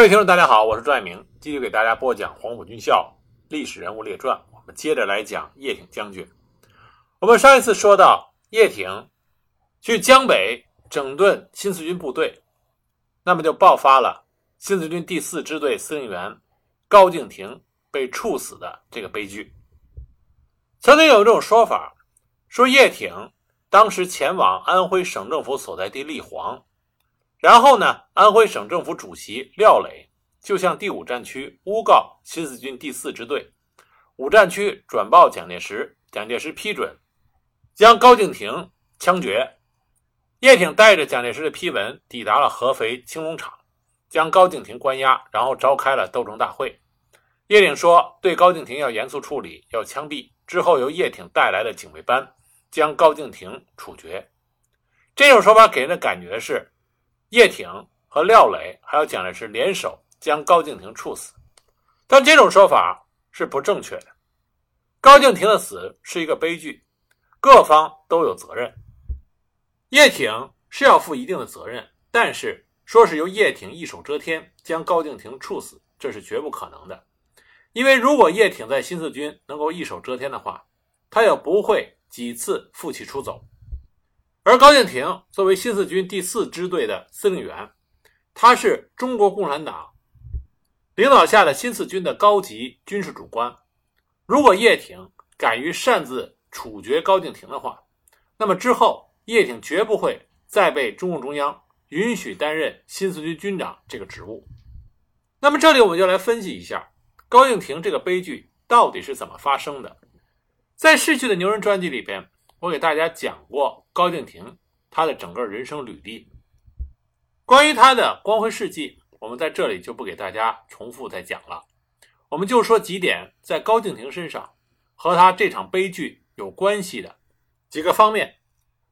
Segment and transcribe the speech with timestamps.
[0.00, 3.14] 各位听众，大家好，我是朱爱明，继续给大家播讲黄埔军校
[3.50, 4.34] 历史人物列传。
[4.50, 6.26] 我们接着来讲叶挺将军。
[7.18, 8.88] 我们上一次说到叶挺
[9.82, 12.34] 去江北整顿新四军部队，
[13.22, 14.24] 那么就爆发了
[14.58, 16.34] 新四军第四支队司令员
[16.88, 17.60] 高敬亭
[17.90, 19.52] 被处死的这个悲剧。
[20.78, 21.92] 曾经有一种说法，
[22.48, 23.12] 说叶挺
[23.68, 26.58] 当时前往安徽省政府所在地立煌。
[27.40, 30.10] 然后呢，安徽省政府主席廖磊
[30.42, 33.50] 就向第五战区诬告新四军第四支队，
[34.16, 36.94] 五战区转报蒋介石，蒋介石批准
[37.74, 39.56] 将高敬亭枪决。
[40.40, 43.54] 叶挺带着蒋介石的批文抵达了合肥青龙场，
[44.10, 46.78] 将高敬亭关押，然后召开了斗争大会。
[47.46, 50.30] 叶挺说，对高敬亭要严肃处理，要枪毙。
[50.46, 52.34] 之后由叶挺带来的警卫班
[52.70, 54.30] 将高敬亭处决。
[55.16, 56.70] 这种说法给人的感觉是。
[57.30, 57.68] 叶挺
[58.08, 61.32] 和廖磊还有蒋介石联手将高敬亭处死，
[62.06, 64.06] 但这种说法是不正确的。
[65.00, 66.84] 高敬亭的死是一个悲剧，
[67.38, 68.72] 各方都有责任。
[69.90, 70.32] 叶挺
[70.68, 77.04] 是要负一定的责任，但是说是由叶挺一手遮天将高敬亭处死，这是绝不可能的。
[77.72, 80.64] 因为如果叶挺在新四军能够一手遮天的话，
[81.08, 83.40] 他也不会几次负气出走。
[84.50, 87.70] 而高敬亭作为新四军第四支队的司令员，
[88.34, 89.90] 他是中国共产党
[90.96, 93.54] 领导下的新四军的高级军事主官。
[94.26, 97.84] 如果叶挺敢于擅自处决高敬亭的话，
[98.38, 104.48] 那么之后叶挺绝不会再被中共中央允许担任新四军军长这个职务。
[105.38, 106.90] 那么这里我们就来分析一下
[107.28, 109.98] 高敬亭这个悲剧到底是怎么发生的。
[110.74, 112.28] 在《逝去的牛人》专辑里边。
[112.60, 114.58] 我给大家讲过高敬亭
[114.90, 116.30] 他的整个人生履历，
[117.46, 121.64] 关于他的光辉事迹，我们在这里就不给大家重复再讲了。
[122.28, 124.50] 我们就说几点在高敬亭身上
[124.94, 127.16] 和他这场悲剧有关系的
[127.70, 128.36] 几个方面。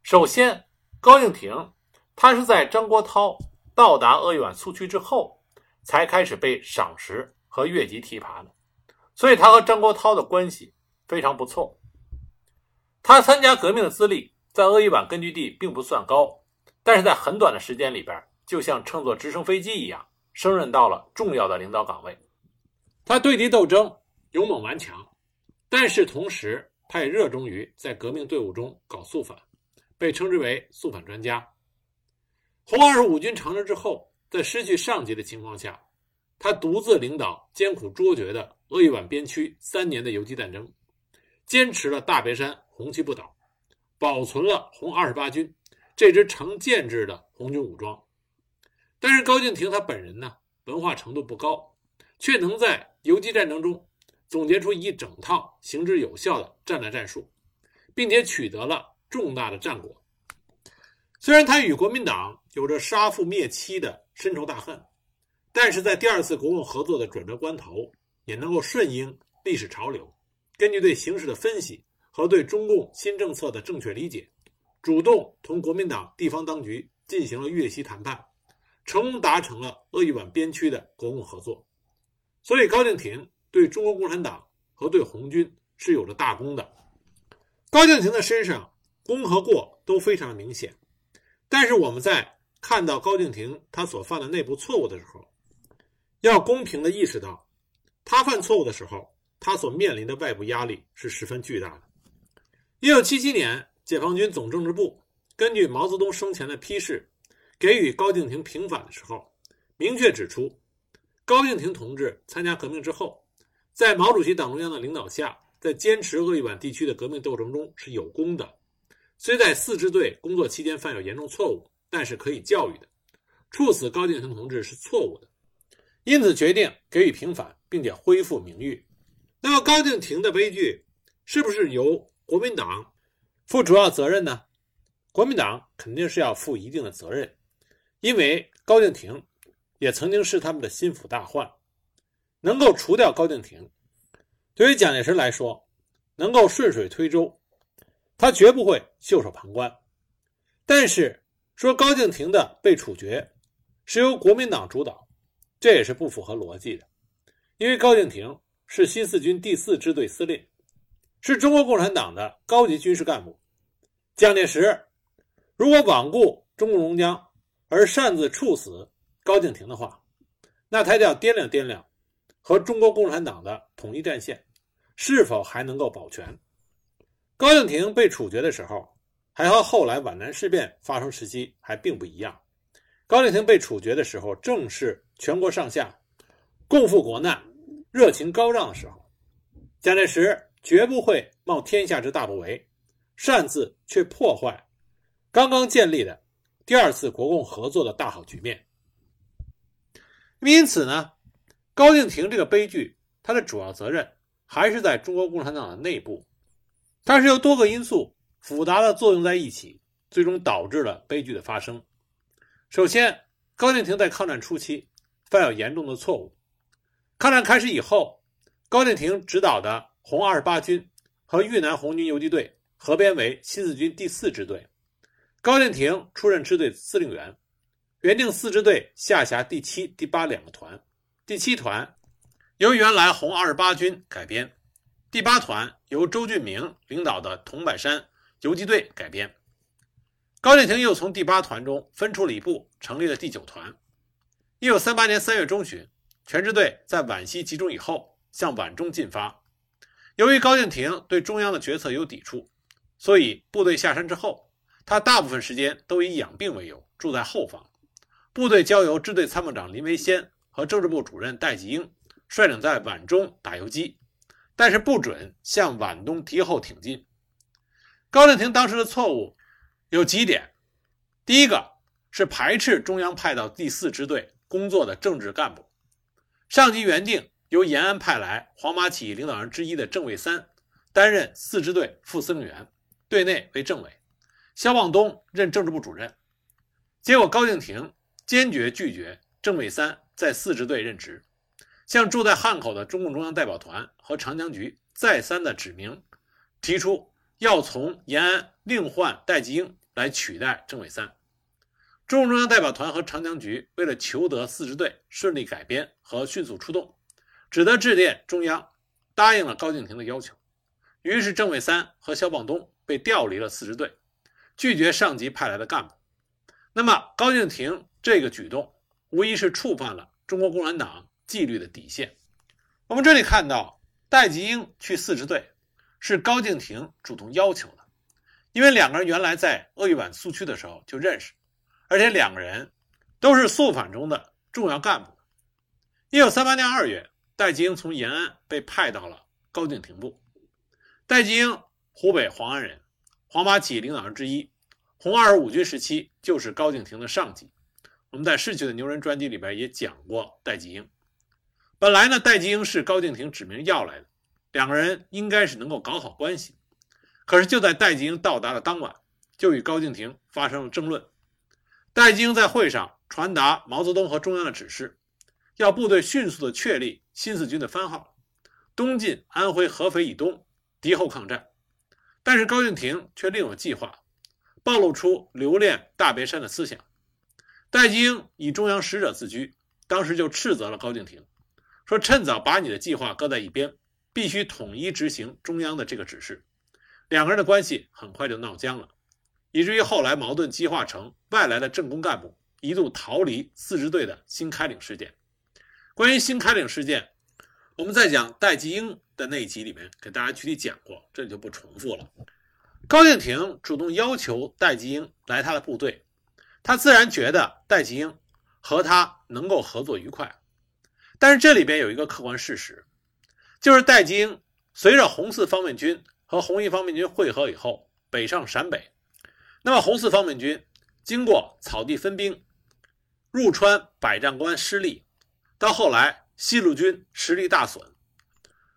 [0.02, 0.64] 首先，
[0.98, 1.74] 高敬亭
[2.16, 3.36] 他是在张国焘
[3.74, 5.42] 到达鄂豫皖苏区之后，
[5.82, 8.50] 才开始被赏识和越级提拔的，
[9.14, 10.72] 所以他和张国焘的关系
[11.06, 11.77] 非常不错。
[13.08, 16.28] 他参加革命的资历在鄂豫皖根据地并不算高，
[16.82, 22.14] 但是在很短的时间里边，就像乘坐直升飞机一样，升任到了重要的领导岗位。
[23.06, 23.90] 他对敌斗争
[24.32, 25.08] 勇猛顽强，
[25.70, 29.34] 但是同时他也热衷于在革命队伍中搞肃反，
[29.96, 31.42] 被称之为肃反专家。
[32.66, 35.80] 红二十五军长征之后，在失去上级的情况下，
[36.38, 40.70] 他独自领导艰苦卓绝的鄂豫皖边区三年的游击战争，
[41.46, 42.54] 坚持了大别山。
[42.78, 43.36] 红旗不倒，
[43.98, 45.52] 保存了红二十八军
[45.96, 48.00] 这支成建制的红军武装。
[49.00, 51.76] 但是高敬亭他本人呢，文化程度不高，
[52.20, 53.84] 却能在游击战争中
[54.28, 57.28] 总结出一整套行之有效的战略战术，
[57.96, 60.00] 并且取得了重大的战果。
[61.18, 64.80] 虽然他与国民党有着杀父灭妻的深仇大恨，
[65.50, 67.90] 但是在第二次国共合作的转折关头，
[68.24, 70.16] 也能够顺应历史潮流，
[70.56, 71.84] 根据对形势的分析。
[72.18, 74.28] 和对中共新政策的正确理解，
[74.82, 78.20] 主动同国民党地方当局进行了越西谈判，
[78.84, 81.64] 成功达成了鄂豫皖边区的国共合作。
[82.42, 86.68] 所以高敬亭对中国共产党和对红军是有着大功的。
[87.70, 88.68] 高敬亭的身上
[89.04, 90.74] 功和过都非常明显，
[91.48, 92.28] 但是我们在
[92.60, 95.24] 看到高敬亭他所犯的内部错误的时候，
[96.22, 97.46] 要公平的意识到，
[98.04, 99.08] 他犯错误的时候，
[99.38, 101.82] 他所面临的外部压力是十分巨大的。
[102.80, 105.02] 一九七七年，解放军总政治部
[105.34, 107.04] 根据毛泽东生前的批示，
[107.58, 109.28] 给予高敬亭平反的时候，
[109.76, 110.48] 明确指出，
[111.24, 113.20] 高敬亭同志参加革命之后，
[113.72, 118.48] 在毛主席党中央的领导下，在坚持鄂豫皖地区的革命斗争中是有功的。
[119.16, 122.86] 虽在四支队工作期间犯有严重错误，但是可以教育的。
[123.50, 125.26] 处死高敬亭同志是错误的，
[126.04, 128.86] 因此决定给予平反，并且恢复名誉。
[129.40, 130.80] 那么，高敬亭的悲剧
[131.24, 132.08] 是不是由？
[132.28, 132.92] 国民党
[133.46, 134.44] 负主要责任呢？
[135.12, 137.38] 国民党肯定是要负一定的责任，
[138.00, 139.24] 因为高敬亭
[139.78, 141.50] 也曾经是他们的心腹大患。
[142.42, 143.70] 能够除掉高敬亭，
[144.54, 145.66] 对于蒋介石来说，
[146.16, 147.40] 能够顺水推舟，
[148.18, 149.74] 他绝不会袖手旁观。
[150.66, 151.24] 但是
[151.56, 153.26] 说高敬亭的被处决
[153.86, 155.08] 是由国民党主导，
[155.58, 156.86] 这也是不符合逻辑的，
[157.56, 160.46] 因为高敬亭是新四军第四支队司令。
[161.28, 163.38] 是中国共产党的高级军事干部，
[164.16, 164.80] 蒋介石
[165.56, 167.22] 如果罔顾中共中央
[167.68, 168.90] 而擅自处死
[169.22, 170.00] 高敬亭的话，
[170.70, 171.84] 那他就要掂量掂量，
[172.40, 174.42] 和中国共产党的统一战线
[174.96, 176.26] 是否还能够保全。
[177.36, 178.88] 高敬亭被处决的时候，
[179.34, 182.34] 还和后来皖南事变发生时期还并不一样。
[183.06, 185.94] 高敬亭被处决的时候，正是全国上下
[186.66, 187.38] 共赴国难、
[187.90, 188.96] 热情高涨的时候。
[189.80, 192.62] 蒋介石绝不会冒天下之大不韪，
[193.16, 194.68] 擅自去破坏
[195.32, 196.22] 刚刚建立的
[196.66, 198.66] 第二次国共合作的大好局面。
[200.40, 201.10] 因此呢，
[201.72, 204.06] 高敬亭这个悲剧，它的主要责任
[204.44, 206.22] 还是在中国共产党的内部，
[207.02, 209.80] 它是由多个因素复杂的作用在一起，
[210.10, 211.82] 最终导致了悲剧的发生。
[212.68, 213.18] 首先，
[213.56, 214.86] 高敬亭在抗战初期
[215.30, 216.36] 犯有严重的错误。
[217.16, 218.22] 抗战开始以后，
[218.68, 220.88] 高敬亭指导的红二十八军
[221.26, 224.66] 和豫南红军游击队合编为新四军第四支队，
[225.42, 227.36] 高敬亭出任支队司令员。
[228.00, 230.82] 原定四支队下辖第七、第八两个团，
[231.26, 231.94] 第七团
[232.56, 234.50] 由原来红二十八军改编，
[235.10, 238.02] 第八团由周俊明领导的桐柏山
[238.40, 239.34] 游击队改编。
[240.40, 243.76] 高敬亭又从第八团中分出了一部，成立了第九团。
[244.58, 245.86] 一九三八年三月中旬，
[246.26, 249.42] 全支队在皖西集中以后，向皖中进发。
[250.18, 252.50] 由于高敬亭对中央的决策有抵触，
[252.96, 254.50] 所以部队下山之后，
[254.84, 257.64] 他大部分时间都以养病为由，住在后方。
[258.32, 261.92] 部队交由支队参谋长林维先和政治部主任戴季英
[262.26, 263.96] 率领在皖中打游击，
[264.56, 267.06] 但是不准向皖东敌后挺进。
[268.10, 269.36] 高敬亭当时的错误
[269.90, 270.50] 有几点：
[271.24, 271.74] 第一个
[272.10, 275.70] 是排斥中央派到第四支队工作的政治干部，
[276.48, 280.48] 上级原定由延安派来黄马起义领导人之一的郑卫三
[280.92, 282.68] 担任四支队副司令员，
[283.08, 284.00] 队内为政委，
[284.54, 286.14] 肖望东任政治部主任，
[287.02, 287.92] 结果高敬亭。
[288.26, 291.24] 坚决拒绝郑卫三在四支队任职，
[291.86, 296.02] 向住在汉口的中共中央代表团和长江局再三的指明，
[296.60, 301.16] 提出要从延安另换戴季英来取代郑卫三。
[302.06, 306.97] 中共中央代表团和长江局为了求得四支队顺利改编和迅速出动，
[307.50, 308.70] 只得致电中央，
[309.14, 310.34] 答应了高敬亭的要求。
[311.02, 313.96] 于是郑卫三和肖望东被调离了四支队，
[314.56, 315.94] 拒绝上级派来的干部。
[316.72, 317.84] 那么高敬亭。
[318.00, 318.72] 这个举动
[319.10, 322.16] 无疑是触犯了中国共产党纪律的底线。
[322.86, 325.50] 我们这里看到，戴季英去四支队
[325.98, 327.78] 是高敬亭主动要求的，
[328.52, 331.32] 因为两个人原来在鄂豫皖苏区的时候就认识，
[331.88, 332.72] 而且两个人
[333.18, 335.10] 都是肃反中的重要干部。
[336.10, 340.20] 一九三八年二月，戴季英从延安被派到了高敬亭部。
[341.06, 341.56] 戴季英，
[341.92, 342.80] 湖北黄安人，
[343.28, 344.50] 黄麻起义领导人之一，
[344.96, 347.48] 红二十五军时期就是高敬亭的上级。
[348.10, 350.88] 我们在逝去的牛人专辑里边也讲过戴季英。
[351.78, 354.06] 本来呢，戴季英是高敬亭指名要来的，
[354.50, 356.56] 两个人应该是能够搞好关系。
[357.24, 358.92] 可是就在戴季英到达的当晚，
[359.36, 361.06] 就与高敬亭发生了争论。
[361.92, 364.98] 戴季英在会上传达毛泽东和中央的指示，
[365.54, 368.16] 要部队迅速的确立新四军的番号，
[368.76, 370.46] 东进安徽合肥以东，
[370.80, 371.48] 敌后抗战。
[372.22, 374.04] 但是高敬亭却另有计划，
[374.62, 376.78] 暴露出留恋大别山的思想。
[377.70, 379.56] 戴季英以中央使者自居，
[379.88, 381.26] 当时就斥责了高敬亭，
[381.86, 383.74] 说：“趁早把你的计划搁在一边，
[384.12, 386.44] 必须统一执行中央的这个指示。”
[387.10, 388.90] 两个人的关系很快就闹僵了，
[389.50, 395.12] 以至于后来矛盾激化成外来的政工干部一度逃离四支队的新开岭事件。
[395.94, 397.08] 关于新开岭事件，
[397.78, 402.10] 我们在讲戴季英的那一集里面给大家具体讲过，这里就不重复了。
[402.88, 406.04] 高敬亭主动要求戴季英来他的部队。
[406.64, 408.18] 他自然觉得戴季英
[408.58, 410.40] 和他能够合作愉快，
[411.20, 412.84] 但是这里边有一个客观事实，
[413.60, 414.40] 就是戴季英
[414.74, 418.90] 随着红四方面军和红一方面军会合以后，北上陕北，
[419.62, 420.66] 那么红四方面军
[421.04, 422.44] 经过草地分兵，
[423.30, 425.04] 入川百丈关失利，
[425.58, 427.84] 到后来西路军实力大损，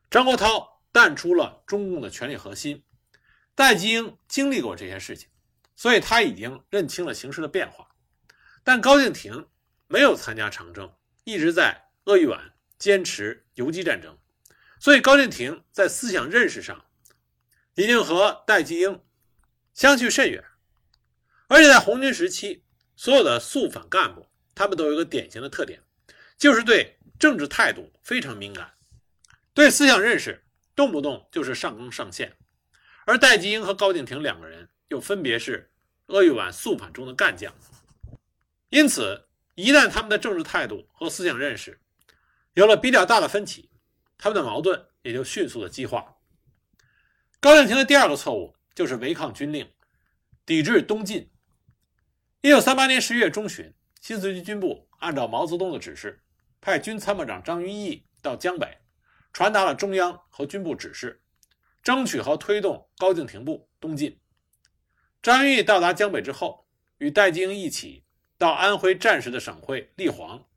[0.09, 2.83] 张国焘淡出了中共的权力核心，
[3.53, 5.29] 戴季英经历过这些事情。
[5.75, 7.87] 所以他已经认清了形势的变化，
[8.63, 9.47] 但高敬亭
[9.87, 10.91] 没有参加长征，
[11.23, 14.17] 一直在鄂豫皖坚持游击战争，
[14.79, 16.85] 所以高敬亭在思想认识上
[17.75, 19.03] 已经和戴季英
[19.73, 20.43] 相去甚远。
[21.47, 22.63] 而且在红军时期，
[22.95, 25.81] 所有的肃反干部他们都有一个典型的特点，
[26.37, 28.73] 就是对政治态度非常敏感，
[29.53, 30.43] 对思想认识
[30.75, 32.35] 动不动就是上纲上线。
[33.05, 35.69] 而戴季英和高敬亭两个人又分别是。
[36.07, 37.55] 鄂豫皖肃反中的干将，
[38.67, 41.79] 因此，一旦他们的政治态度和思想认识
[42.53, 43.69] 有了比较大的分歧，
[44.17, 46.17] 他们的矛盾也就迅速的激化。
[47.39, 49.71] 高敬亭的第二个错误就是违抗军令，
[50.45, 51.31] 抵制东进。
[52.41, 56.21] 一九三八年十月中旬，新四军军部按照毛泽东的指示，
[56.61, 58.77] 派军参谋长张云逸到江北，
[59.33, 61.19] 传达了中央和军部指示，
[61.81, 64.19] 争取和推动高敬亭部东进。
[65.23, 66.67] 张云逸到达江北之后，
[66.99, 68.05] 与戴季英一起
[68.37, 70.47] 到安徽战时的省会立煌，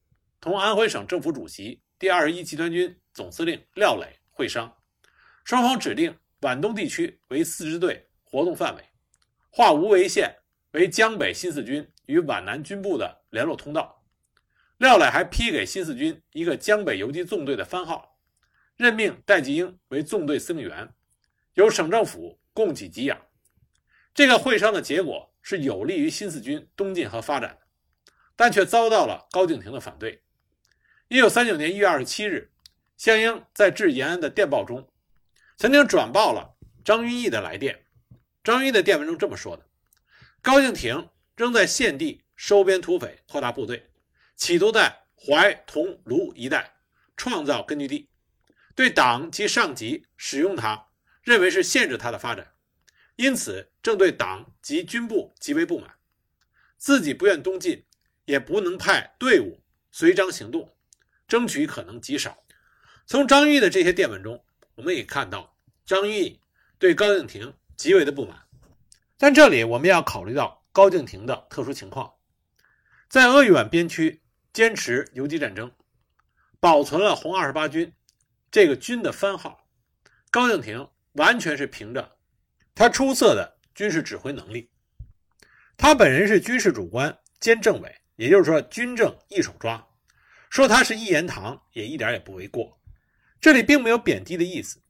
[0.41, 4.77] 同安徽省政府主席、第二十一集团军总司令廖磊会商，
[5.45, 8.85] 双方指定皖东地区为四支队活动范围，
[9.51, 10.35] 划无为县。
[10.73, 13.94] 为江北新四军与皖南军部的联络通道。
[14.79, 18.19] 廖磊还批给新四军一个江北游击纵队的番号，
[18.77, 20.93] 任命戴季英为纵队司令员，
[21.55, 23.21] 由省政府供给给养。
[24.13, 27.59] 这个会商的结果是有利于新四军东进和发展，
[28.35, 30.23] 但却遭到了高敬亭的反对。
[31.07, 32.51] 一九三九年一月二十七日，
[32.97, 34.91] 项英在致延安的电报中，
[35.57, 37.85] 曾经转报了张云逸的来电。
[38.43, 39.65] 张云逸的电文中这么说的。
[40.43, 43.89] 高敬亭仍在现地收编土匪，扩大部队，
[44.37, 46.75] 企图在淮、同、卢一带
[47.17, 48.09] 创造根据地，
[48.75, 50.89] 对党及上级使用他，
[51.23, 52.53] 认为是限制他的发展，
[53.17, 55.95] 因此正对党及军部极为不满，
[56.77, 57.85] 自己不愿东进，
[58.25, 60.77] 也不能派队伍随张行动，
[61.29, 62.45] 争取可能极少。
[63.07, 66.41] 从张玉的这些电文中，我们也看到张玉
[66.79, 68.43] 对高敬亭极为的不满。
[69.17, 72.15] 但这里我们要考虑到高敬亭的特殊情况，
[73.09, 74.23] 在鄂豫皖边区
[74.55, 75.73] 坚持游击战争，
[76.61, 77.93] 保存了红二十八军
[78.53, 79.67] 这个军的番号。
[80.31, 82.17] 高敬亭完全是凭着
[82.75, 84.71] 他出色的军事指挥能力，
[85.77, 89.87] 他本人是军事主官兼政委，也就是说军政一手抓，
[90.49, 92.81] 说他是一言堂也一点也不为过。
[93.41, 94.81] 这里并没有贬低的意思，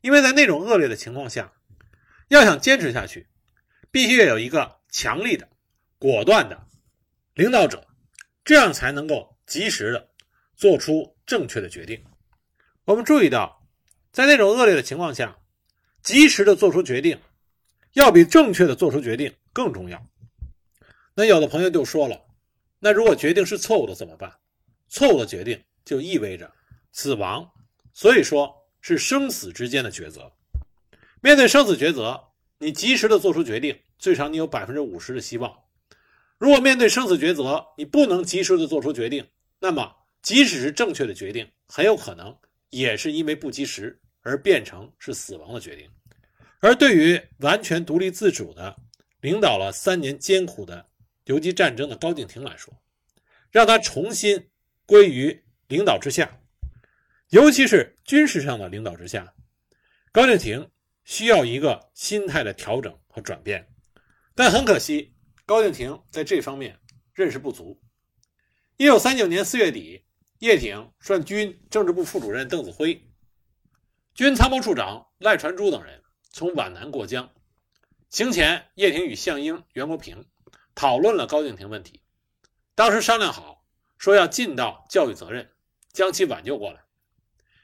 [0.00, 1.52] 因为在那种恶劣的情况下，
[2.28, 3.28] 要想坚持下去。
[3.92, 5.48] 必须要有一个强力的、
[6.00, 6.66] 果断的
[7.34, 7.86] 领导者，
[8.44, 10.10] 这样才能够及时的
[10.54, 12.04] 做出正确的决定。
[12.84, 13.66] 我们注意到，
[14.12, 15.38] 在那种恶劣的情况下，
[16.02, 17.18] 及时的做出决定，
[17.94, 20.06] 要比正确的做出决定更重要。
[21.14, 22.20] 那有的朋友就说了，
[22.80, 24.32] 那如果决定是错误的怎么办？
[24.88, 26.52] 错误的决定就意味着
[26.92, 27.50] 死亡，
[27.92, 30.30] 所以说是生死之间的抉择。
[31.20, 32.28] 面对生死抉择。
[32.58, 35.63] 你及时的做出决定，最少你有百分之五十的希望。
[36.38, 39.26] 如果面对生死抉择，你不能及时的做出决定，
[39.58, 42.36] 那么即使是正确的决定，很有可能
[42.70, 45.88] 也是因为不及时而变成是死亡的决定。
[46.60, 48.74] 而对于完全独立自主的
[49.20, 50.86] 领导了三年艰苦的
[51.24, 52.74] 游击战争的高敬亭来说，
[53.50, 54.50] 让他重新
[54.86, 56.38] 归于领导之下，
[57.30, 59.34] 尤其是军事上的领导之下，
[60.12, 60.70] 高敬亭。
[61.06, 63.68] 需要一个心态的调整和转变，
[64.34, 65.13] 但很可惜，
[65.46, 66.80] 高敬亭在这方面
[67.12, 67.80] 认识不足。
[68.78, 70.04] 一九三九年四月底，
[70.38, 73.08] 叶挺率军政治部副主任邓子恢、
[74.14, 77.30] 军参谋处长赖传珠等人从皖南过江。
[78.08, 80.26] 行前，叶挺与项英、袁国平
[80.74, 82.00] 讨论了高敬亭问题。
[82.74, 83.66] 当时商量好，
[83.98, 85.52] 说要尽到教育责任，
[85.92, 86.84] 将其挽救过来。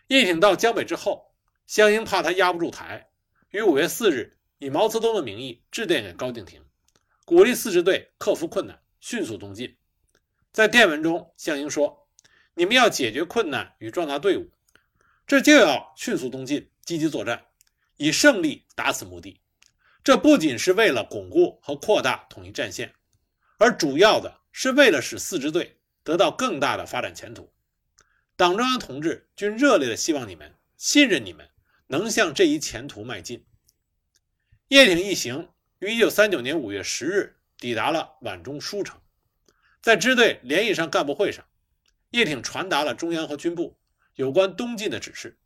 [0.09, 1.35] 叶挺到江北之后，
[1.67, 3.11] 项英怕他压不住台。
[3.51, 6.65] 于五月四日，以毛泽东的名义致电给高敬亭，
[7.31, 9.77] 鼓励四支队克服困难，迅速东进。
[10.51, 12.09] 在电文中，项英说
[12.55, 14.51] ：“你们要解决困难与壮大队伍，
[15.29, 17.47] 这就要迅速东进，积极作战，
[17.99, 19.41] 以胜利达此目的。
[20.03, 22.93] 这不仅是为了巩固和扩大统一战线，
[23.59, 27.53] 而主要的是为了使四支队得到更大的发展前途。
[28.35, 31.49] 党中央同志均热烈的希望你们，信任你们。”
[31.87, 33.47] 能向这一前途迈进。
[34.67, 35.49] 叶挺一行
[35.81, 39.01] 于一九三九年五月十日抵达了皖中舒城，
[39.81, 41.47] 在支队联谊上干部会上，
[42.11, 43.79] 叶挺传达了中央和军部
[44.15, 45.39] 有关东进的指示，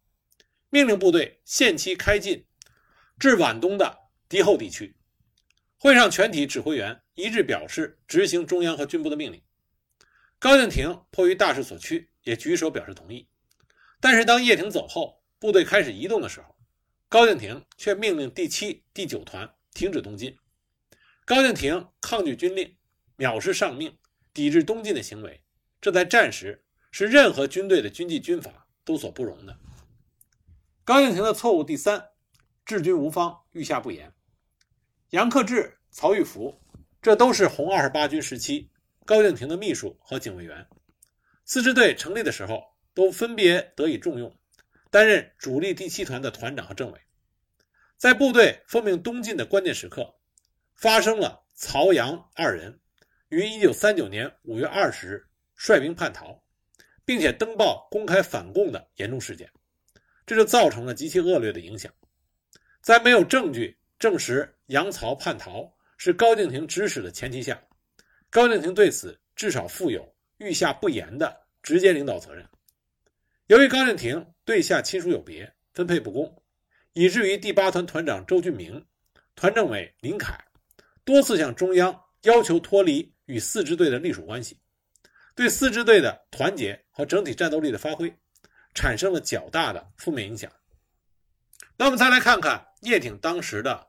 [0.70, 2.44] 命令部队限期开进
[3.16, 3.96] 至皖东的
[4.28, 4.96] 敌后地区。
[5.78, 9.40] 会上全体指挥员一致表示执行中央和军部的命令。
[10.40, 13.28] 高敬亭迫于大势所趋，也举手表示同意。
[14.00, 16.56] 但是当叶挺走后，部队开始移动的时候，
[17.08, 20.34] 高敬亭却命令第七、第九团停止东进。
[21.26, 22.74] 高敬亭抗拒军令，
[23.18, 23.98] 藐视上命，
[24.32, 25.42] 抵制东进的行为，
[25.80, 29.58] 这在战时是任何军队的军纪军法都所不容的。
[30.84, 32.10] 高敬亭的错误第三，
[32.64, 34.12] 治军无方，御下不严。
[35.10, 36.60] 杨克志、曹玉福，
[37.00, 38.70] 这都是红二十八军时期
[39.04, 40.66] 高敬亭的秘书和警卫员。
[41.44, 42.62] 四支队成立的时候，
[42.94, 44.36] 都分别得以重用，
[44.90, 47.00] 担任主力第七团的团长和政委。
[47.96, 50.14] 在部队奉命东进的关键时刻，
[50.74, 52.78] 发生了曹杨二人
[53.28, 56.42] 于1939年5月20日率兵叛逃，
[57.04, 59.50] 并且登报公开反共的严重事件，
[60.26, 61.92] 这就造成了极其恶劣的影响。
[62.82, 67.62] 在没有证据证实杨曹叛逃是高敬亭指使的前提下，
[68.28, 72.46] 高敬亭对此至少负有御下不严的直接领导责任。
[73.46, 76.42] 由于高敬亭对下亲疏有别，分配不公。
[76.94, 78.86] 以至于第八团团长周俊明、
[79.34, 80.42] 团政委林凯
[81.04, 84.58] 多次向中央要求脱离与四支队的隶属关系，
[85.34, 88.16] 对四支队的团结和整体战斗力的发挥
[88.74, 90.50] 产生了较大的负面影响。
[91.76, 93.88] 那我们再来看看叶挺当时的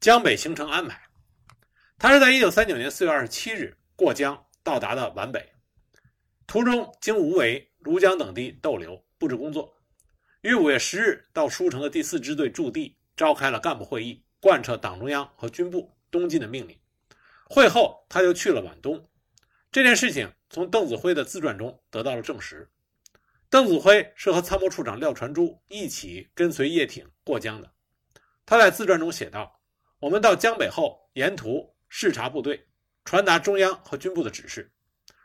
[0.00, 1.02] 江北行程安排。
[1.98, 5.52] 他是在1939年4月27日过江到达的皖北，
[6.46, 9.75] 途中经无为、庐江等地逗留布置工作。
[10.46, 16.78] 于五月十日到舒城的第四支队驻地召开了干部会议，贯彻党中央和军部东进的命令。
[17.50, 19.08] 会后，他就去了皖东。
[19.72, 22.70] 这件事情从邓子恢的自传中得到了证实。
[23.50, 27.68] 邓子恢是和参谋处长廖传珠一起跟随叶挺过江的。
[28.44, 29.60] 他在自传中写道
[29.98, 32.64] ：“我们到江北后，沿途视察部队，
[33.04, 34.70] 传达中央和军部的指示，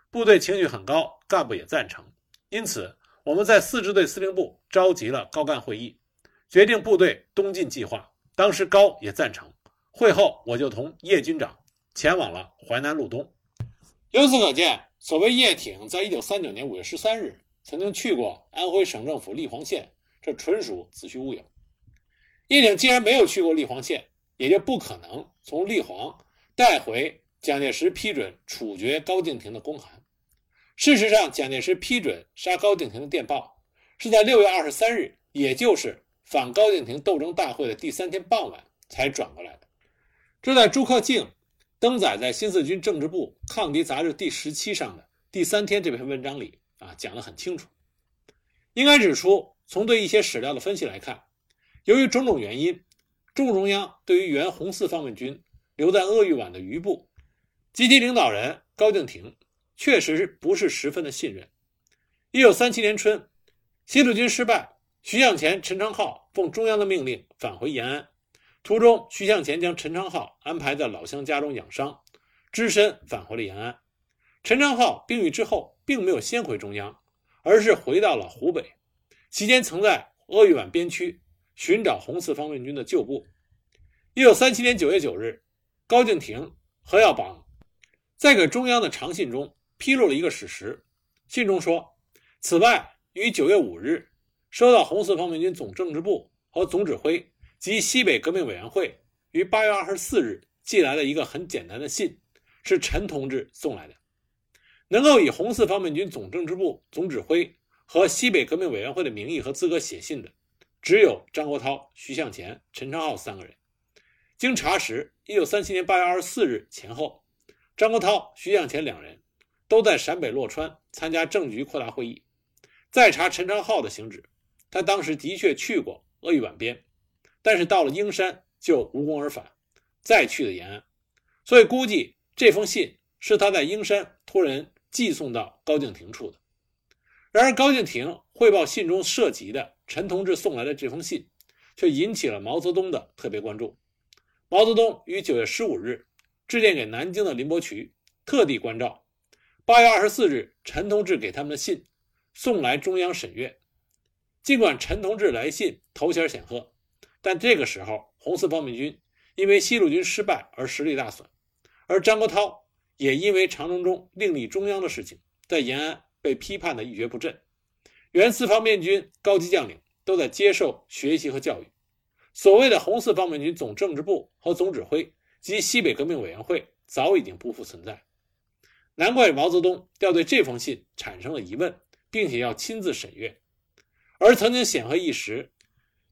[0.10, 2.04] 部队情绪很高，干部也赞成，
[2.50, 6.00] 因此。”我们在四支队司令部召集了高干会议，
[6.50, 8.12] 决定部队东进计划。
[8.34, 9.54] 当时高也赞成。
[9.92, 11.60] 会后，我就同叶军长
[11.94, 13.32] 前往了淮南路东。
[14.10, 21.44] 由此可见，所谓叶挺在一九三九年五月十三日曾经去过安徽省政府立煌县，这纯属子虚乌有。
[22.48, 24.04] 叶挺既然没有去过立煌县，
[24.38, 26.26] 也就不可能从立煌
[26.56, 30.01] 带回蒋介石批准处决高敬亭的公函。
[30.82, 33.62] 事实上，蒋介石批准杀高敬亭的电报
[34.00, 39.68] 是在六月二十三日，也就是反高敬亭斗争大会的第三天傍晚才转过来的。
[40.42, 41.28] 这在朱克敬
[41.78, 47.68] 登载在新四军政治部抗敌杂志第十七上的第三天这篇文章里啊讲得很清楚。
[48.74, 51.22] 应该指出，从对一些史料的分析来看，
[51.84, 52.82] 由于种种原因，
[53.36, 55.44] 中共中央对于原红四方面军
[55.76, 57.08] 留在鄂豫皖的余部
[57.72, 59.36] 及其领导人高敬亭。
[59.76, 61.50] 确实不是十分的信任。
[62.32, 63.28] 一九三七年春，
[63.86, 68.08] 西路军失败，徐向前、陈昌浩奉中央的命令返回延安。
[68.64, 72.00] 途中，徐向前将陈昌浩安排在老乡家中养伤，
[72.52, 73.80] 只身返回了延安。
[74.44, 77.02] 陈昌浩病愈之后，并没有先回中央，
[77.44, 78.74] 而是回到了湖北，
[79.30, 81.22] 期间曾在鄂豫皖边区
[81.56, 83.26] 寻找红四方面军的旧部。
[84.14, 85.44] 一九三七年九月九日，
[85.88, 87.46] 高敬亭、何耀榜
[88.16, 89.56] 在给中央的长信中。
[89.82, 90.86] 披露了一个史实，
[91.28, 91.98] 信中说
[92.40, 94.12] ：“此外，于九月五日
[94.52, 98.96] 收到红四方面军总政治部和总指挥及西北革命委员会
[99.32, 102.16] 于八月二十四日寄来了一个很简单的信，
[102.64, 103.96] 是陈同志送来的。
[104.88, 110.32] 能够以红四方面军总政治部总指挥和西北革命委员会的名义和资格写信的，
[110.84, 113.56] 只有张国焘、徐向前、陈昌浩三个人。
[114.38, 117.24] 经查实，一九三七年八月二十四日前后，
[117.76, 119.20] 张国焘、徐向前两人。”
[119.72, 122.22] 都在陕北洛川参加政局扩大会议。
[122.92, 124.22] 再查陈昌浩的行止，
[124.70, 126.84] 他当时的确去过鄂豫皖边，
[127.42, 129.50] 但是到了英山就无功而返，
[130.02, 130.84] 再去的延安。
[131.46, 136.38] 所以估计这封信是他在英山托人寄送到高敬亭处的。
[137.32, 141.26] 然而高敬亭汇报信中涉及的陈同志送来的这封信，
[141.78, 143.80] 却引起了毛泽东的特别关注。
[144.50, 146.06] 毛泽东于九月十五日
[146.46, 147.94] 致电给南京的林伯渠，
[148.26, 149.01] 特地关照。
[149.72, 151.86] 八月二十四日，陈同志给他们的信
[152.34, 153.62] 送来中央审阅。
[154.44, 156.74] 尽管陈同志来信头衔显赫，
[157.22, 159.00] 但这个时候红四方面军
[159.36, 161.26] 因为西路军失败而实力大损，
[161.88, 162.54] 而张国焘
[162.98, 167.40] 也因为长征中另立中央的事情，在延安被批判的一蹶不振。
[168.12, 171.68] 原四方面军高级将领都在接受学习和教育。
[172.34, 178.04] 所谓的红四方面军总政治部和总指挥及西北革命委员会早已经不复存在。
[178.96, 183.42] 难怪毛泽东要对这封信产生了疑问，并且要亲自审阅。
[184.20, 185.52] 而曾经显赫一时、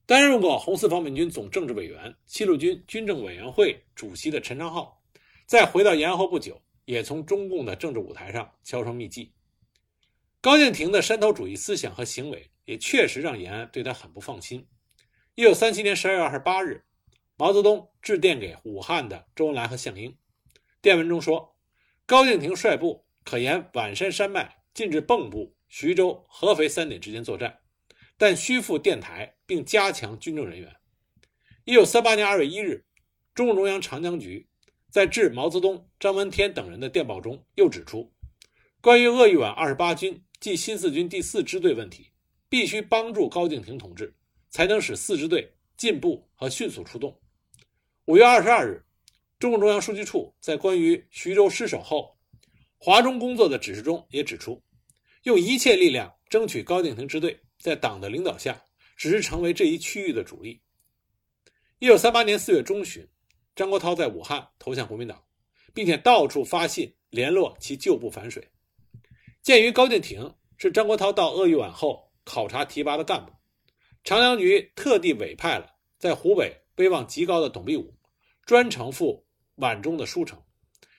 [0.06, 5.00] 担任过红四方面军总政治委员、七路军军政委员会主席的陈昌浩，
[5.46, 9.32] 在回到延安后不久，也从中共的政治舞台上销声匿迹。
[10.40, 14.66] 高敬亭的山头主义思想和行为，也确实让延安对他很不放心。
[15.34, 16.82] 一九三七年十二月二十八日，
[17.36, 20.16] 毛泽东致电给武汉的周恩来和项英，
[20.80, 21.54] 电文中说。
[22.10, 27.60] 高敬亭率部可沿皖山山脉进至蚌埠，徐州、合肥三点之间作战，
[28.18, 30.74] 但需赴电台并加强军政人员。
[31.62, 32.84] 一九三八年二月一日，
[33.32, 34.48] 中共中央长江局
[34.90, 38.12] 在致毛泽东、张闻天等人的电报中又指出，
[38.80, 42.10] 关于鄂豫皖二十八军即新四军第四支队问题，
[42.48, 44.16] 必须帮助高敬亭同志，
[44.48, 47.20] 才能使四支队进步和迅速出动。
[48.06, 48.84] 五月二十二日，
[49.40, 52.14] 中共中央书记处在关于徐州失守后
[52.76, 54.62] 华中工作的指示中也指出，
[55.22, 58.62] 用一切力量争取高敬亭支队在党的领导下，
[58.98, 60.60] 只是成为这一区域的主力。
[61.78, 63.08] 一九三八年四月中旬，
[63.56, 65.24] 张国焘在武汉投向国民党，
[65.72, 68.46] 并且到处发信联络其旧部反水。
[69.40, 73.32] 鉴于高敬亭是张国焘到鄂豫皖后考察提拔的干部，
[74.04, 77.96] 长江局特地委派了在湖北威望极高的董必武。
[78.46, 79.24] 专程赴
[79.60, 80.42] 皖中的书城，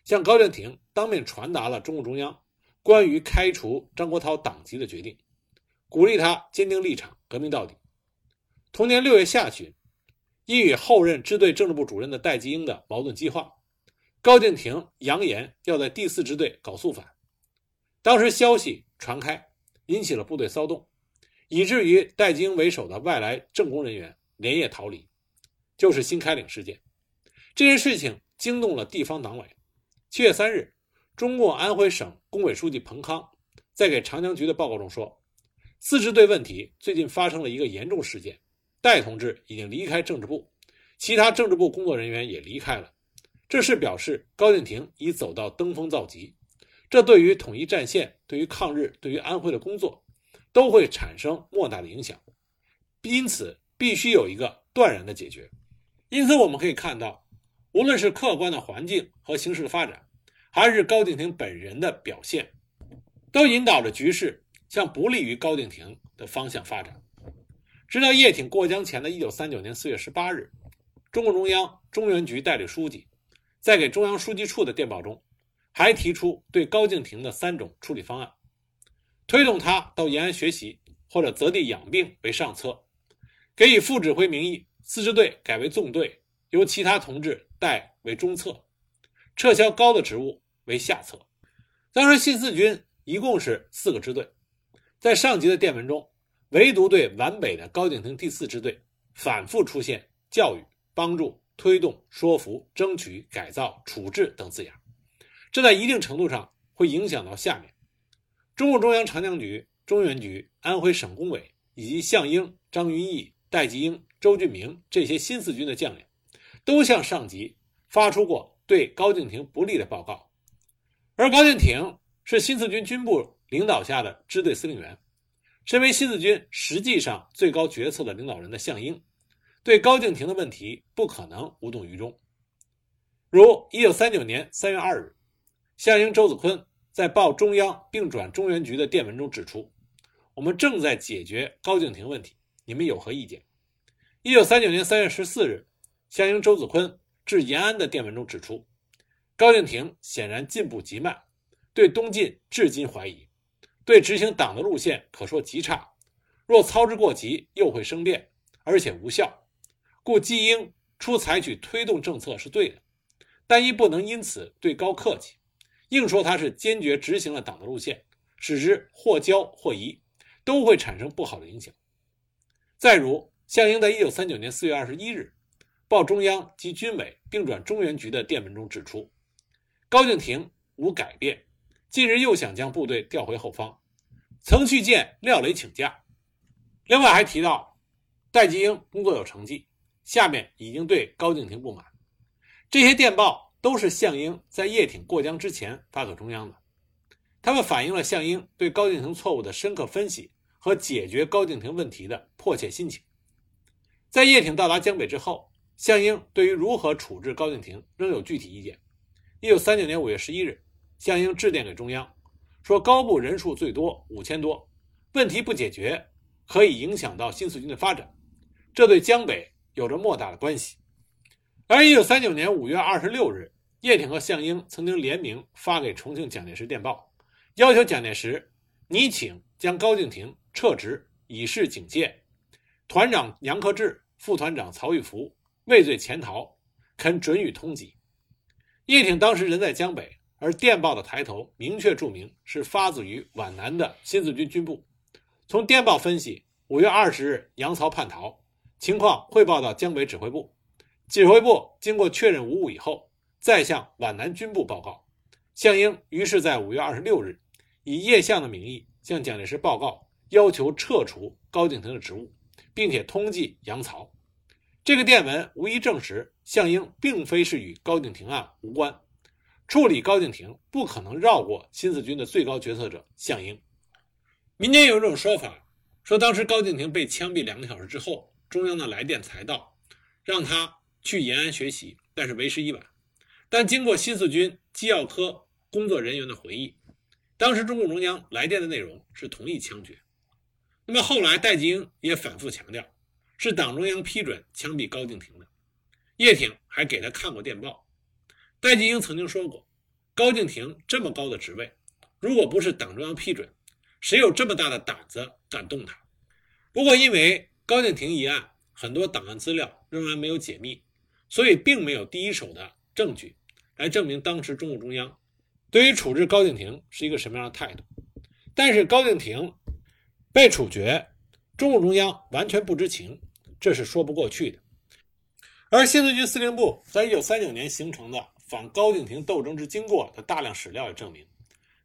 [0.05, 2.39] 向高敬亭当面传达了中共中央
[2.83, 5.17] 关于开除张国焘党籍的决定，
[5.89, 7.75] 鼓励他坚定立场，革命到底。
[8.71, 9.73] 同年六月下旬，
[10.45, 13.51] 因与后任支队政治部主任的戴季英的矛盾激化，
[14.21, 17.05] 高敬亭扬言要在第四支队搞肃反。
[18.01, 19.49] 当时消息传开，
[19.87, 20.87] 引起了部队骚动，
[21.49, 25.07] 以至于戴季英为首的外来政工人员连夜逃离，
[25.77, 26.81] 就是新开岭事件。
[27.53, 29.45] 这件事情惊动了地方党委。
[30.09, 30.73] 七月三日，
[31.15, 33.23] 中共安徽省工委书记彭康
[33.71, 35.21] 在给长江局的报告中说
[35.77, 38.39] ：“自治队问题最近发生了一个严重事件，
[38.81, 40.51] 戴同志已经离开政治部，
[40.97, 42.91] 其他政治部工作人员也离开了。
[43.47, 46.35] 这是表示高敬亭已走到登峰造极，
[46.89, 50.03] 这对于统一战线、对于抗日、对于安徽的工作，
[50.51, 52.19] 都会产生莫大的影响。
[53.03, 55.47] 因此，必须有一个断然的解决。
[56.09, 57.23] 因此，我们可以看到。”
[57.73, 60.05] 无论是客观的环境和形势的发展，
[60.49, 62.51] 还是高敬亭本人的表现，
[63.31, 67.01] 都引导着局势向不利于高敬亭的方向发展。
[67.87, 70.51] 直到叶挺过江前的一九三九年四月十八日，
[71.11, 73.07] 中共中央中原局代理书记
[73.61, 75.21] 在给中央书记处的电报中，
[75.71, 78.29] 还提出对高敬亭的三种处理方案：
[79.27, 80.79] 推动他到延安学习，
[81.09, 82.83] 或者择地养病为上策；
[83.55, 87.47] 给予副指挥名义，四支队改为纵队，由其他同志。
[87.61, 88.65] 代为中策，
[89.35, 91.27] 撤销高的职务为下策。
[91.91, 94.27] 当时新四军一共是四个支队，
[94.97, 96.09] 在上级的电文中，
[96.49, 98.81] 唯独对皖北的高敬亭第四支队
[99.13, 104.73] 反复出现教育、帮助、推动、说服、争取、改造、处置等字眼，
[105.51, 107.71] 这在一定程度上会影响到下面
[108.55, 116.03] 中共中央长江局、中原局、安徽省工委以及项英、张云逸、戴季英、周俊明这些新四军的将领。
[116.63, 117.57] 都向上级
[117.89, 120.31] 发出过对高敬亭不利的报告，
[121.15, 124.97] 而高敬亭是新四军军部领导下的支队司令员，
[125.65, 129.01] 身为新四军实际上最高决策的领导人的项英，
[129.63, 132.17] 对高敬亭的问题不可能无动于衷。
[133.29, 135.15] 如一九三九年三月二日，
[135.77, 139.71] 项英、周子坤在报中央并转中原局的电文中指出
[140.35, 143.41] ：“我们正在解决高敬亭问题，你们有何意见？”
[144.21, 145.67] 一九三九年三月十四日。
[146.11, 148.67] 项英、周子坤致延安的电文中指出，
[149.37, 151.17] 高敬亭显然进步极慢，
[151.73, 153.29] 对东晋至今怀疑，
[153.85, 155.93] 对执行党的路线可说极差。
[156.45, 158.29] 若操之过急，又会生变，
[158.65, 159.47] 而且无效。
[160.03, 162.81] 故季英初采取推动政策是对的，
[163.47, 165.37] 但亦不能因此对高客气，
[165.91, 168.03] 硬说他是坚决执行了党的路线，
[168.35, 170.01] 使之或骄或疑，
[170.43, 171.73] 都会产生不好的影响。
[172.77, 175.33] 再如，项英在一九三九年四月二十一日。
[175.91, 179.11] 报中央及军委并转中原局的电文中指出，
[179.89, 181.43] 高敬亭无改变，
[181.89, 183.77] 近日又想将部队调回后方，
[184.39, 186.01] 曾去见廖磊请假。
[186.85, 187.77] 另外还提到，
[188.31, 189.67] 戴季英工作有成绩，
[190.05, 191.85] 下面已经对高敬亭不满。
[192.69, 196.55] 这些电报都是项英在叶挺过江之前发给中央的，
[197.41, 203.03] 他们反映了项英对高敬亭错误的深刻分析和解决高敬亭问题的迫切心情。
[204.09, 205.50] 在叶挺到达江北之后。
[205.81, 208.77] 项英对于如何处置高敬亭仍有具体意见。
[209.39, 210.61] 一九三九年五月十一日，
[210.99, 212.07] 项英致电给中央，
[212.61, 214.69] 说高部人数最多五千多，
[215.13, 216.05] 问题不解决，
[216.47, 218.13] 可以影响到新四军的发展，
[218.75, 220.77] 这对江北有着莫大的关系。
[221.65, 227.11] 而一九三九年五月二十六日，叶挺和项英曾经联名发给重庆蒋介石电报，
[227.55, 228.51] 要求蒋介石
[228.87, 232.21] 拟请将高敬亭撤职，以示警戒。
[232.87, 235.35] 团长杨克志、副团长曹玉福。
[235.71, 236.57] 畏罪潜逃，
[236.97, 237.93] 肯准予通缉。
[238.87, 244.85] 叶挺当时人在江北，而电报的抬头明确注明是发自于皖南的新四军军部。
[245.47, 248.37] 从电报分析，五月二十日杨曹叛逃，
[248.79, 250.53] 情况汇报到江北指挥部，
[251.07, 255.05] 指挥部经过确认无误以后，再向皖南军部报告。
[255.55, 257.39] 项英于是在五月二十六日，
[257.85, 262.29] 以叶相的名义向蒋介石报告，要求撤除高敬亭的职务，
[262.73, 264.10] 并且通缉杨曹。
[264.83, 268.99] 这个电文无疑证实，项英并非是与高敬亭案无关，
[269.67, 273.61] 处理高敬亭不可能绕过新四军的最高决策者项英。
[274.57, 275.67] 民间有一种说法，
[276.03, 279.77] 说当时高敬亭被枪毙两个小时之后，中央的来电才到，
[280.23, 282.83] 让他去延安学习，但是为时已晚。
[283.49, 286.75] 但经过新四军机要科工作人员的回忆，
[287.37, 289.99] 当时中共中央来电的内容是同意枪决。
[290.87, 292.83] 那么后来戴季英也反复强调，
[293.43, 295.47] 是党中央批准枪毙高敬亭的。
[296.17, 297.87] 叶挺还给他看过电报。
[298.59, 299.67] 戴季英曾经说过，
[300.13, 301.73] 高敬亭这么高的职位，
[302.19, 303.51] 如果不是党中央批准，
[303.99, 305.97] 谁有这么大的胆子敢动他？
[306.71, 310.83] 不过因为高敬亭一案很多档案资料仍然没有解密，
[311.27, 313.35] 所以并没有第一手的证据。
[313.75, 315.17] 来证明当时中共中央
[315.71, 317.83] 对于处置高敬亭是一个什么样的态度，
[318.53, 319.51] 但是高敬亭
[320.31, 321.07] 被处决，
[321.57, 323.19] 中共中央完全不知情，
[323.61, 324.59] 这是说不过去的。
[325.69, 331.25] 而新四军司令部在一九三九年形成的反高敬亭斗争之经过的大量史料也证明，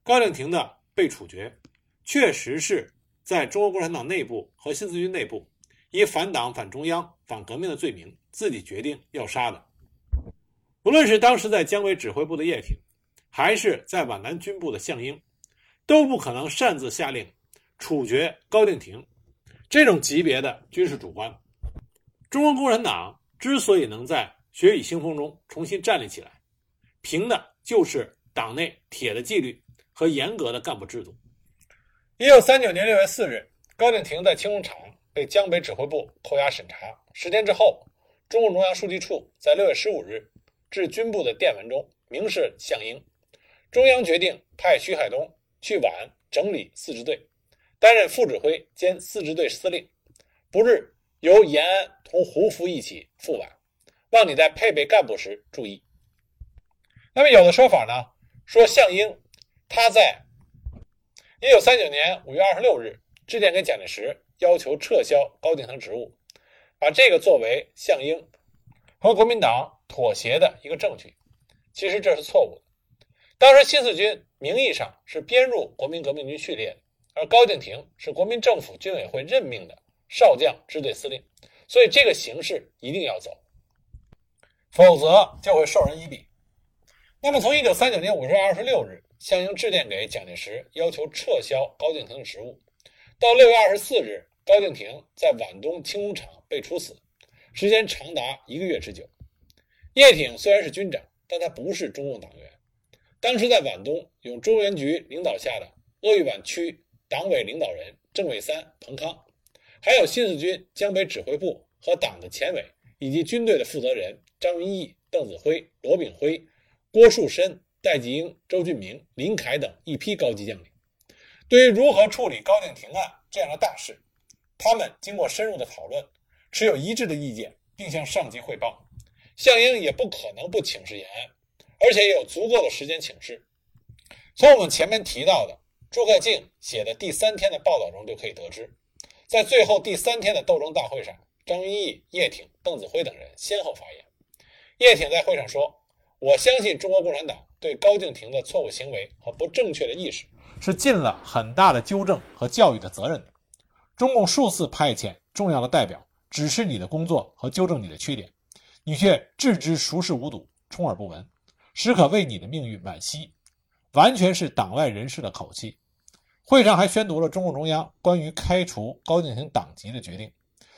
[0.02, 1.56] 高敬亭的被处决
[2.02, 5.46] 确实是在中国共产党内部和新四军内部
[5.90, 9.64] 以反党、反中央、反革命的罪名自己决定要杀的。
[10.82, 12.76] 无论是当时在江北指挥部的叶挺，
[13.28, 15.20] 还是在皖南军部的项英，
[15.84, 17.30] 都不可能擅自下令
[17.78, 19.04] 处决高敬亭
[19.68, 21.32] 这种级别的军事主官。
[22.36, 26.30] 中国共产党之所以能在血雨腥风中重新站立起来，
[27.00, 29.58] 凭的就是党内铁的纪律
[29.90, 31.16] 和严格的干部制度。
[32.18, 34.76] 一九三九年六月四日，高敬亭在青龙场
[35.14, 36.76] 被江北指挥部扣押审查。
[37.14, 37.82] 十天之后，
[38.28, 40.30] 中共中央书记处在六月十五日。
[40.70, 43.02] 致军部的电文中明示项英，
[43.70, 45.26] 中央决定派徐海东
[45.62, 45.90] 去皖
[46.30, 47.18] 整理四支队，
[47.78, 49.88] 担任副指挥兼四支队司令。
[50.50, 50.86] 不日
[51.20, 53.48] 由延安同胡服一起赴皖，
[54.10, 55.82] 望你在配备干部时注意。
[57.14, 58.12] 那么有的说法呢，
[58.44, 59.20] 说项英
[59.68, 60.22] 他在
[61.40, 66.16] 一九三九年五月二十六日致电给蒋介石，要求撤销高敬亭职务，
[66.78, 68.28] 把这个作为项英
[68.98, 69.72] 和国民党。
[69.88, 71.14] 妥协的一个证据，
[71.72, 72.62] 其实这是错误的。
[73.38, 76.76] 当时新四军名义上是编入国民革命军序列，
[77.14, 81.22] 而高敬亭是国民政府军委会任命的少将支队司令，
[81.68, 83.36] 所以这个形势一定要走，
[84.70, 86.24] 否则就会授人以柄。
[87.20, 92.60] 那么，从一九三九年五月二十六日，项英致电给蒋介石，要求撤销高敬亭的职务，
[93.18, 96.96] 到六月二十四日，高敬亭在皖东青工厂被处死，
[97.52, 99.08] 时间长达一个月之久。
[99.94, 102.52] 叶挺虽然是军长，但他不是中共党员。
[103.18, 105.66] 当时在皖东，有中原局领导下的
[106.02, 109.25] 鄂豫皖区党委领导人郑伟三、彭康，
[109.86, 112.64] 还有新四军江北指挥部和党的前委，
[112.98, 116.44] 以及军队的负责人张云逸、邓子恢、罗炳辉、
[116.90, 120.66] 郭树深、戴季英、周俊明、林凯等一批高级将领。
[121.48, 123.96] 对于如何处理高敬亭案这样的大事，
[124.58, 126.04] 他们经过深入的讨论，
[126.50, 128.88] 持有一致的意见，并向上级汇报。
[129.36, 131.30] 项英也不可能不请示延安，
[131.78, 133.46] 而且也有足够的时间请示。
[134.34, 135.60] 从我们前面提到的
[135.92, 138.68] 朱克敬写的第三天的报道中就可以得知，
[139.26, 144.04] 在最后第三天的斗争大会上，张云逸、叶挺、邓子恢等人先后发言。
[144.78, 145.74] 叶挺在会上说
[146.20, 150.26] ：“我相信中国共产党对高敬亭的错误行为和不正确的意识
[150.60, 153.32] 是尽了很大的纠正和教育的责任的。
[153.96, 158.30] 中共数次派遣重要的代表指示你的工作和纠正你的缺点。”
[158.88, 161.28] 你却置之熟视无睹，充耳不闻，
[161.74, 163.32] 实可为你的命运惋惜。
[163.94, 165.76] 完全是党外人士的口气。
[166.48, 170.32] 会上还宣读了中共中央关于开除高敬亭党籍的决定，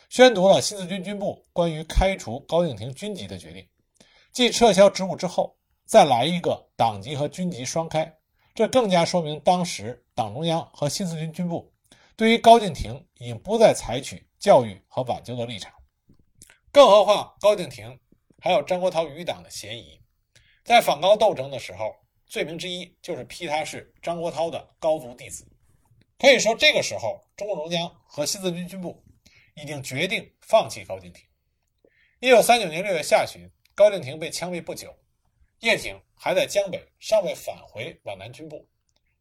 [0.08, 3.68] 宣读了新四军军部关于开除高敬亭军籍的决定。
[4.32, 5.54] 继撤销职务之后，
[5.84, 8.10] 再来一个党籍和军籍双开，
[8.54, 11.70] 这更加说明当时党中央和新四军军部
[12.16, 15.70] 对于高敬亭已经不再采取教育和挽救的立场。
[16.72, 18.00] 更何况高敬亭
[18.40, 20.00] 还有张国焘余党的嫌疑，
[20.64, 21.94] 在反高斗争的时候，
[22.26, 25.46] 罪名之一就是批他是张国焘的高足弟子。
[26.18, 29.04] 可以说，这个时候中共中央和新四军军部
[29.54, 31.24] 已经决定放弃高敬亭。
[32.18, 34.92] 一九三九年六月下旬，高敬亭被枪毙不久，
[35.60, 38.66] 叶挺还在江北，尚未返回皖南军部。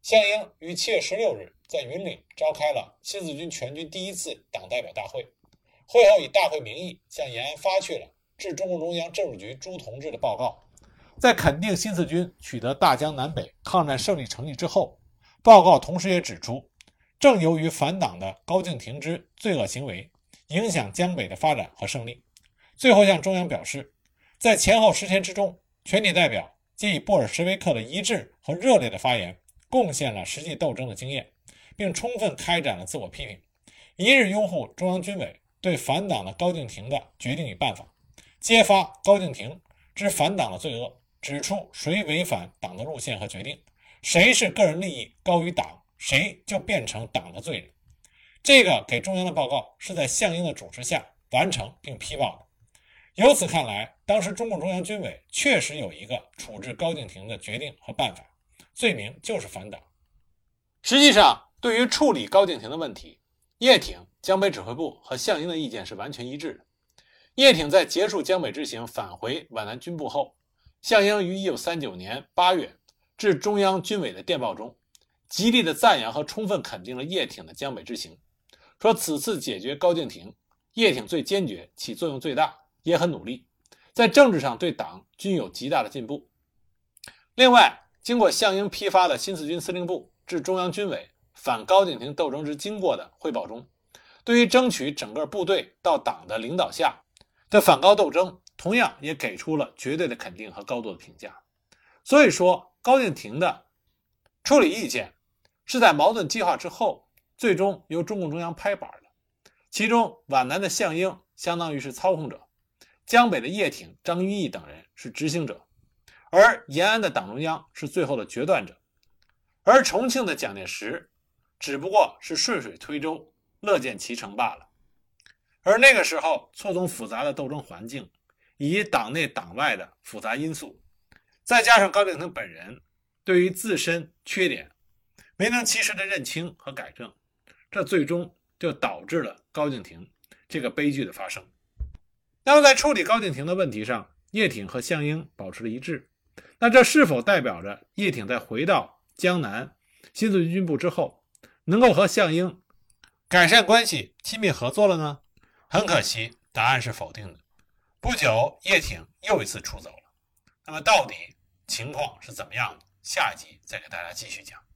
[0.02, 5.24] 项英于七月十六日在云岭召开了新四军全军第一次党代表大会，
[5.86, 10.68] 会后以大会名义向延安发去了致中共中央政治局朱同志的报告。
[11.20, 15.00] 在肯定新四军取得大江南北抗战胜利成绩之后，
[15.44, 16.68] 报告同时也指出，
[17.20, 20.12] 正由于反党的高敬亭之罪恶行为，
[20.48, 22.24] 影响江北的发展和胜利。
[22.76, 23.94] 最后向中央表示，
[24.38, 31.32] 在前后十天之中，全体代表皆以布尔什维克的一致和热烈的发言，贡献了实际斗争的经验，
[31.76, 33.42] 并充分开展了自我批评，
[33.96, 37.88] 一日拥护中央军委对反党的高敬亭的决定与办法，
[38.40, 39.60] 揭发高敬亭
[39.96, 41.02] 之反党的罪恶。
[41.20, 43.60] 指出谁违反党的路线和决定，
[44.04, 47.72] 谁是个人利益高于党，谁就变成党的罪人。
[48.44, 53.24] 这个给中央的报告是在项英的主持下完成并批报的。
[53.24, 58.24] 由此看来，当时中共中央军委确实有一个处置高敬亭的决定和办法，
[58.74, 59.82] 罪名就是反党。
[60.84, 63.20] 实际上，对于处理高敬亭的问题，
[63.58, 66.66] 叶挺、江北指挥部和项英的意见是完全一致的。
[67.36, 70.36] 叶挺在结束江北之行返回皖南军部后。
[70.82, 72.78] 项英于1939年8月
[73.18, 74.78] 致中央军委的电报中，
[75.30, 78.18] 极力的赞扬和充分肯定了叶挺的江北之行，
[78.80, 80.34] 说此次解决高敬亭，
[80.74, 83.46] 叶挺最坚决，起作用最大，也很努力，
[83.94, 86.30] 在政治上对党均有极大的进步。
[87.36, 93.68] 另外，经过项英批发的新四军司令部致中央军委反高敬亭斗争之经过的汇报中，
[94.24, 97.02] 对于争取整个部队到党的领导下
[97.50, 98.40] 的反高斗争。
[98.60, 101.44] 同样也给出了绝对的肯定和高度的评价，
[102.04, 103.68] 所以说高敬亭的
[104.44, 105.14] 处理意见
[105.68, 109.10] 是在矛盾激化之后，最终由中共中央拍板的。
[109.70, 112.48] 其中皖南的项英相当于是操控者，
[113.06, 115.68] 江北的叶挺、张云逸等人是执行者，
[116.32, 118.82] 而延安的党中央是最后的决断者，
[119.62, 121.12] 而重庆的蒋介石
[121.60, 124.70] 只不过是顺水推舟、乐见其成罢了。
[125.62, 128.10] 而那个时候错综复杂的斗争环境。
[128.60, 130.82] 以及党内党外的复杂因素，
[131.44, 132.82] 再加上高敬亭本人
[133.24, 134.72] 对于自身缺点
[135.38, 137.14] 没能及时的认清和改正，
[137.72, 140.12] 这最终就导致了高敬亭
[140.50, 141.48] 这个悲剧的发生。
[142.44, 146.10] 那么在处理高敬亭的问题上，叶挺和项英保持了一致，
[146.60, 149.76] 那这是否代表着叶挺在回到江南
[150.14, 151.24] 新四军军部之后，
[151.66, 152.62] 能够和项英
[153.28, 155.20] 改善关系、亲密合作了呢？
[155.68, 157.40] 很可惜，答案是否定的。
[158.00, 160.12] 不久，叶挺又一次出走了。
[160.66, 161.14] 那么，到底
[161.68, 162.86] 情况是怎么样的？
[163.04, 164.67] 下一集再给大家继续讲。